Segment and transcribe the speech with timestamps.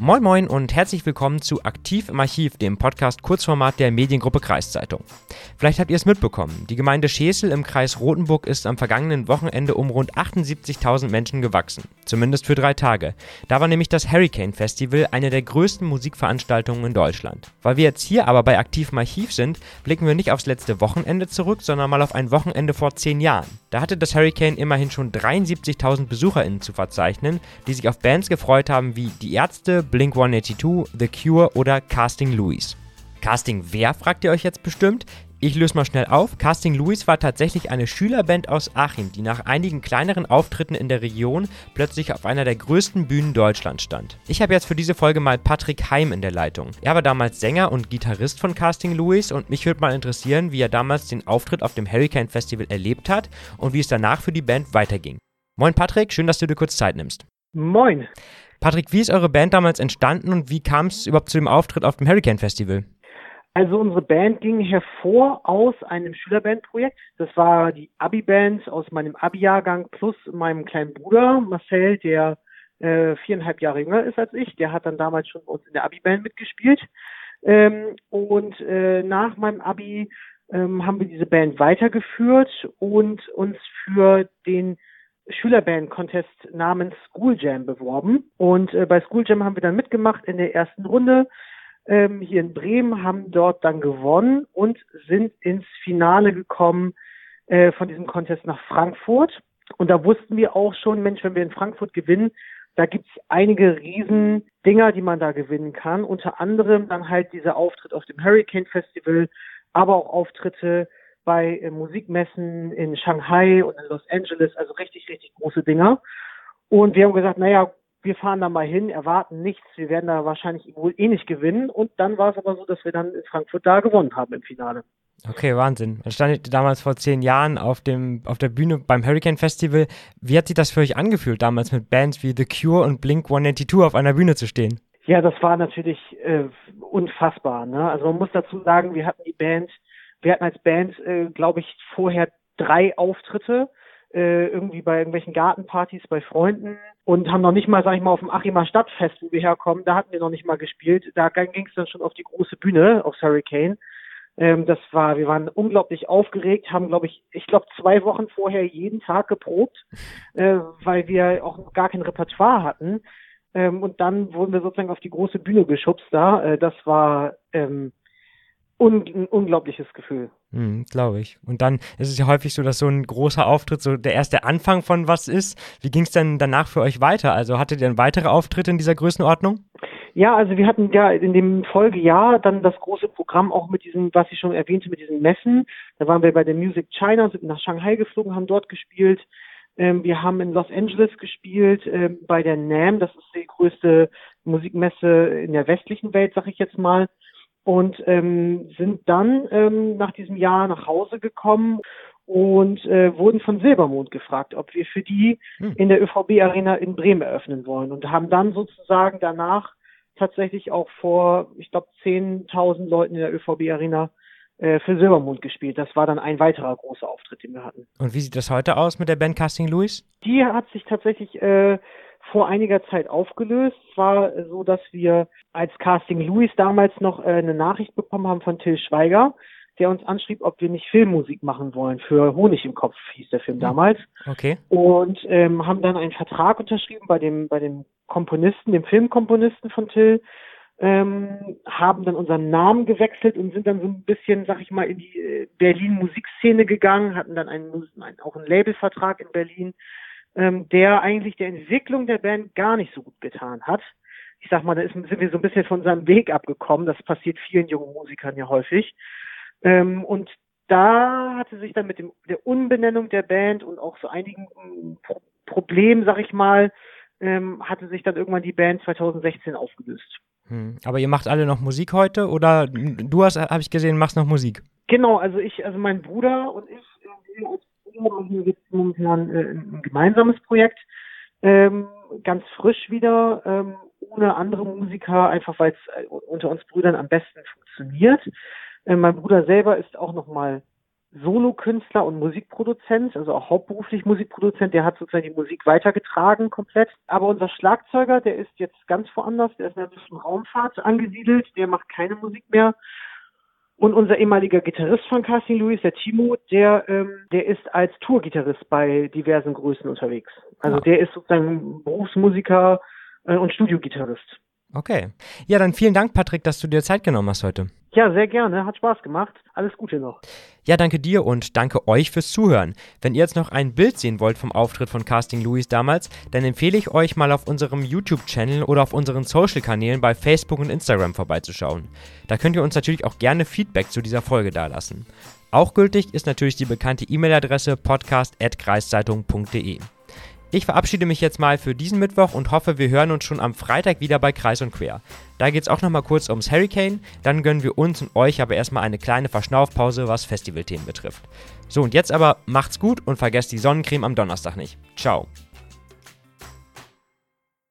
[0.00, 5.04] Moin Moin und herzlich willkommen zu Aktiv im Archiv, dem Podcast Kurzformat der Mediengruppe Kreiszeitung.
[5.56, 9.76] Vielleicht habt ihr es mitbekommen, die Gemeinde Schesel im Kreis Rothenburg ist am vergangenen Wochenende
[9.76, 13.14] um rund 78.000 Menschen gewachsen, zumindest für drei Tage.
[13.48, 17.50] Da war nämlich das Hurricane Festival eine der größten Musikveranstaltungen in Deutschland.
[17.62, 20.80] Weil wir jetzt hier aber bei Aktiv im Archiv sind, blicken wir nicht aufs letzte
[20.80, 23.46] Wochenende zurück, sondern mal auf ein Wochenende vor zehn Jahren.
[23.70, 28.70] Da hatte das Hurricane immerhin schon 73.000 BesucherInnen zu verzeichnen, die sich auf Bands gefreut
[28.70, 32.76] haben wie Die Ärzte, Blink 182, The Cure oder Casting Louis.
[33.24, 35.06] Casting wer, fragt ihr euch jetzt bestimmt?
[35.40, 36.36] Ich löse mal schnell auf.
[36.36, 41.00] Casting Louis war tatsächlich eine Schülerband aus Achim, die nach einigen kleineren Auftritten in der
[41.00, 44.18] Region plötzlich auf einer der größten Bühnen Deutschlands stand.
[44.28, 46.72] Ich habe jetzt für diese Folge mal Patrick Heim in der Leitung.
[46.82, 50.60] Er war damals Sänger und Gitarrist von Casting Louis und mich würde mal interessieren, wie
[50.60, 54.32] er damals den Auftritt auf dem Hurricane Festival erlebt hat und wie es danach für
[54.32, 55.16] die Band weiterging.
[55.58, 57.24] Moin Patrick, schön, dass du dir kurz Zeit nimmst.
[57.54, 58.06] Moin.
[58.60, 61.86] Patrick, wie ist eure Band damals entstanden und wie kam es überhaupt zu dem Auftritt
[61.86, 62.84] auf dem Hurricane Festival?
[63.56, 66.98] Also unsere Band ging hervor aus einem Schülerbandprojekt.
[67.18, 72.36] Das war die Abi-Band aus meinem Abi-Jahrgang plus meinem kleinen Bruder Marcel, der
[72.80, 74.56] äh, viereinhalb Jahre jünger ist als ich.
[74.56, 76.80] Der hat dann damals schon bei uns in der Abi-Band mitgespielt.
[77.44, 80.10] Ähm, und äh, nach meinem Abi
[80.52, 84.78] ähm, haben wir diese Band weitergeführt und uns für den
[85.28, 88.32] Schülerband-Contest namens School Jam beworben.
[88.36, 91.28] Und äh, bei School Jam haben wir dann mitgemacht in der ersten Runde
[91.86, 96.94] ähm, hier in Bremen, haben dort dann gewonnen und sind ins Finale gekommen
[97.46, 99.40] äh, von diesem Contest nach Frankfurt.
[99.76, 102.30] Und da wussten wir auch schon, Mensch, wenn wir in Frankfurt gewinnen,
[102.76, 106.04] da gibt's einige Riesendinger, die man da gewinnen kann.
[106.04, 109.28] Unter anderem dann halt dieser Auftritt auf dem Hurricane Festival,
[109.72, 110.88] aber auch Auftritte
[111.24, 116.02] bei äh, Musikmessen in Shanghai und in Los Angeles, also richtig, richtig große Dinger.
[116.68, 117.72] Und wir haben gesagt, naja,
[118.04, 121.70] wir fahren da mal hin, erwarten nichts, wir werden da wahrscheinlich wohl eh nicht gewinnen.
[121.70, 124.42] Und dann war es aber so, dass wir dann in Frankfurt da gewonnen haben im
[124.42, 124.84] Finale.
[125.28, 126.00] Okay, Wahnsinn.
[126.02, 129.86] Dann standet damals vor zehn Jahren auf dem auf der Bühne beim Hurricane Festival.
[130.20, 133.26] Wie hat sich das für euch angefühlt, damals mit Bands wie The Cure und Blink
[133.26, 134.80] 182 auf einer Bühne zu stehen?
[135.06, 136.44] Ja, das war natürlich äh,
[136.80, 137.66] unfassbar.
[137.66, 137.90] Ne?
[137.90, 139.70] Also man muss dazu sagen, wir hatten die Band
[140.24, 143.68] wir hatten als Band, äh, glaube ich, vorher drei Auftritte,
[144.14, 148.12] äh, irgendwie bei irgendwelchen Gartenpartys bei Freunden und haben noch nicht mal, sag ich mal,
[148.12, 151.10] auf dem Achimer Stadtfest, wo wir herkommen, da hatten wir noch nicht mal gespielt.
[151.14, 153.76] Da ging es dann schon auf die große Bühne, aufs Hurricane.
[154.36, 158.66] Ähm, das war, wir waren unglaublich aufgeregt, haben, glaube ich, ich glaube, zwei Wochen vorher
[158.66, 159.84] jeden Tag geprobt,
[160.34, 163.00] äh, weil wir auch gar kein Repertoire hatten.
[163.54, 166.42] Ähm, und dann wurden wir sozusagen auf die große Bühne geschubst da.
[166.42, 167.92] Äh, das war ähm,
[168.78, 170.30] un ein unglaubliches Gefühl.
[170.54, 171.38] Mhm, Glaube ich.
[171.44, 174.44] Und dann ist es ja häufig so, dass so ein großer Auftritt so der erste
[174.44, 175.58] Anfang von was ist.
[175.82, 177.32] Wie ging es denn danach für euch weiter?
[177.32, 179.60] Also hattet ihr dann weitere Auftritte in dieser Größenordnung?
[180.14, 184.14] Ja, also wir hatten ja in dem Folgejahr dann das große Programm auch mit diesem,
[184.14, 185.66] was ich schon erwähnte, mit diesen Messen.
[185.98, 189.20] Da waren wir bei der Music China, sind nach Shanghai geflogen, haben dort gespielt.
[189.76, 194.08] Ähm, wir haben in Los Angeles gespielt, ähm, bei der NAM, das ist die größte
[194.44, 197.08] Musikmesse in der westlichen Welt, sag ich jetzt mal
[197.64, 201.80] und ähm, sind dann ähm, nach diesem Jahr nach Hause gekommen
[202.26, 205.74] und äh, wurden von Silbermond gefragt, ob wir für die hm.
[205.76, 209.74] in der ÖVB Arena in Bremen eröffnen wollen und haben dann sozusagen danach
[210.16, 214.10] tatsächlich auch vor, ich glaube, 10.000 Leuten in der ÖVB Arena
[214.58, 215.76] äh, für Silbermond gespielt.
[215.76, 217.86] Das war dann ein weiterer großer Auftritt, den wir hatten.
[217.98, 220.08] Und wie sieht das heute aus mit der Band Casting Louis?
[220.24, 221.78] Die hat sich tatsächlich äh,
[222.34, 223.76] vor einiger Zeit aufgelöst.
[223.92, 228.40] Es war so, dass wir als Casting Louis damals noch äh, eine Nachricht bekommen haben
[228.40, 229.36] von Till Schweiger,
[229.78, 232.00] der uns anschrieb, ob wir nicht Filmmusik machen wollen.
[232.00, 233.60] Für Honig im Kopf hieß der Film hm.
[233.60, 234.00] damals.
[234.26, 234.58] Okay.
[234.68, 239.86] Und ähm, haben dann einen Vertrag unterschrieben bei dem, bei dem Komponisten, dem Filmkomponisten von
[239.86, 240.20] Till,
[240.80, 244.90] ähm, haben dann unseren Namen gewechselt und sind dann so ein bisschen, sag ich mal,
[244.90, 249.72] in die äh, Berlin Musikszene gegangen, hatten dann einen, einen, auch einen Labelvertrag in Berlin
[250.34, 253.82] ähm, der eigentlich der Entwicklung der Band gar nicht so gut getan hat.
[254.40, 256.86] Ich sag mal, da ist, sind wir so ein bisschen von unserem Weg abgekommen.
[256.86, 258.94] Das passiert vielen jungen Musikern ja häufig.
[259.62, 260.30] Ähm, und
[260.68, 264.98] da hatte sich dann mit dem, der Unbenennung der Band und auch so einigen hm,
[265.02, 266.72] Pro Problemen, sag ich mal,
[267.20, 270.20] ähm, hatte sich dann irgendwann die Band 2016 aufgelöst.
[270.48, 270.78] Hm.
[270.86, 274.24] Aber ihr macht alle noch Musik heute oder du hast, habe ich gesehen, machst noch
[274.24, 274.62] Musik?
[274.86, 276.80] Genau, also ich, also mein Bruder und ich,
[277.36, 277.62] wir als
[278.00, 280.78] machen wir jetzt momentan äh, ein gemeinsames Projekt,
[281.42, 281.88] ähm,
[282.22, 287.08] ganz frisch wieder, ähm, ohne andere Musiker, einfach weil es äh, unter uns Brüdern am
[287.08, 288.20] besten funktioniert.
[288.84, 290.62] Äh, mein Bruder selber ist auch nochmal
[291.22, 296.88] Solokünstler und Musikproduzent, also auch hauptberuflich Musikproduzent, der hat sozusagen die Musik weitergetragen komplett.
[297.06, 301.68] Aber unser Schlagzeuger, der ist jetzt ganz woanders, der ist in der Raumfahrt angesiedelt, der
[301.68, 302.74] macht keine Musik mehr.
[303.84, 308.66] Und unser ehemaliger Gitarrist von Casting Louis, der Timo, der, ähm, der ist als Tourgitarrist
[308.70, 310.32] bei diversen Größen unterwegs.
[310.60, 310.80] Also ja.
[310.80, 312.80] der ist sozusagen Berufsmusiker
[313.24, 314.40] äh, und Studiogitarrist.
[314.72, 315.08] Okay.
[315.46, 317.66] Ja, dann vielen Dank, Patrick, dass du dir Zeit genommen hast heute.
[317.94, 318.66] Ja, sehr gerne.
[318.66, 319.32] Hat Spaß gemacht.
[319.54, 320.20] Alles Gute noch.
[320.66, 322.74] Ja, danke dir und danke euch fürs Zuhören.
[323.00, 326.42] Wenn ihr jetzt noch ein Bild sehen wollt vom Auftritt von Casting Louis damals, dann
[326.42, 331.14] empfehle ich euch mal auf unserem YouTube-Channel oder auf unseren Social-Kanälen bei Facebook und Instagram
[331.14, 331.86] vorbeizuschauen.
[332.26, 335.06] Da könnt ihr uns natürlich auch gerne Feedback zu dieser Folge dalassen.
[335.52, 339.78] Auch gültig ist natürlich die bekannte E-Mail-Adresse podcast.kreiszeitung.de.
[340.54, 343.54] Ich verabschiede mich jetzt mal für diesen Mittwoch und hoffe, wir hören uns schon am
[343.54, 345.00] Freitag wieder bei Kreis und Quer.
[345.36, 348.54] Da geht es auch nochmal kurz ums Hurricane, dann gönnen wir uns und euch aber
[348.54, 351.24] erstmal eine kleine Verschnaufpause, was Festivalthemen betrifft.
[351.68, 354.78] So, und jetzt aber macht's gut und vergesst die Sonnencreme am Donnerstag nicht.
[354.94, 355.26] Ciao.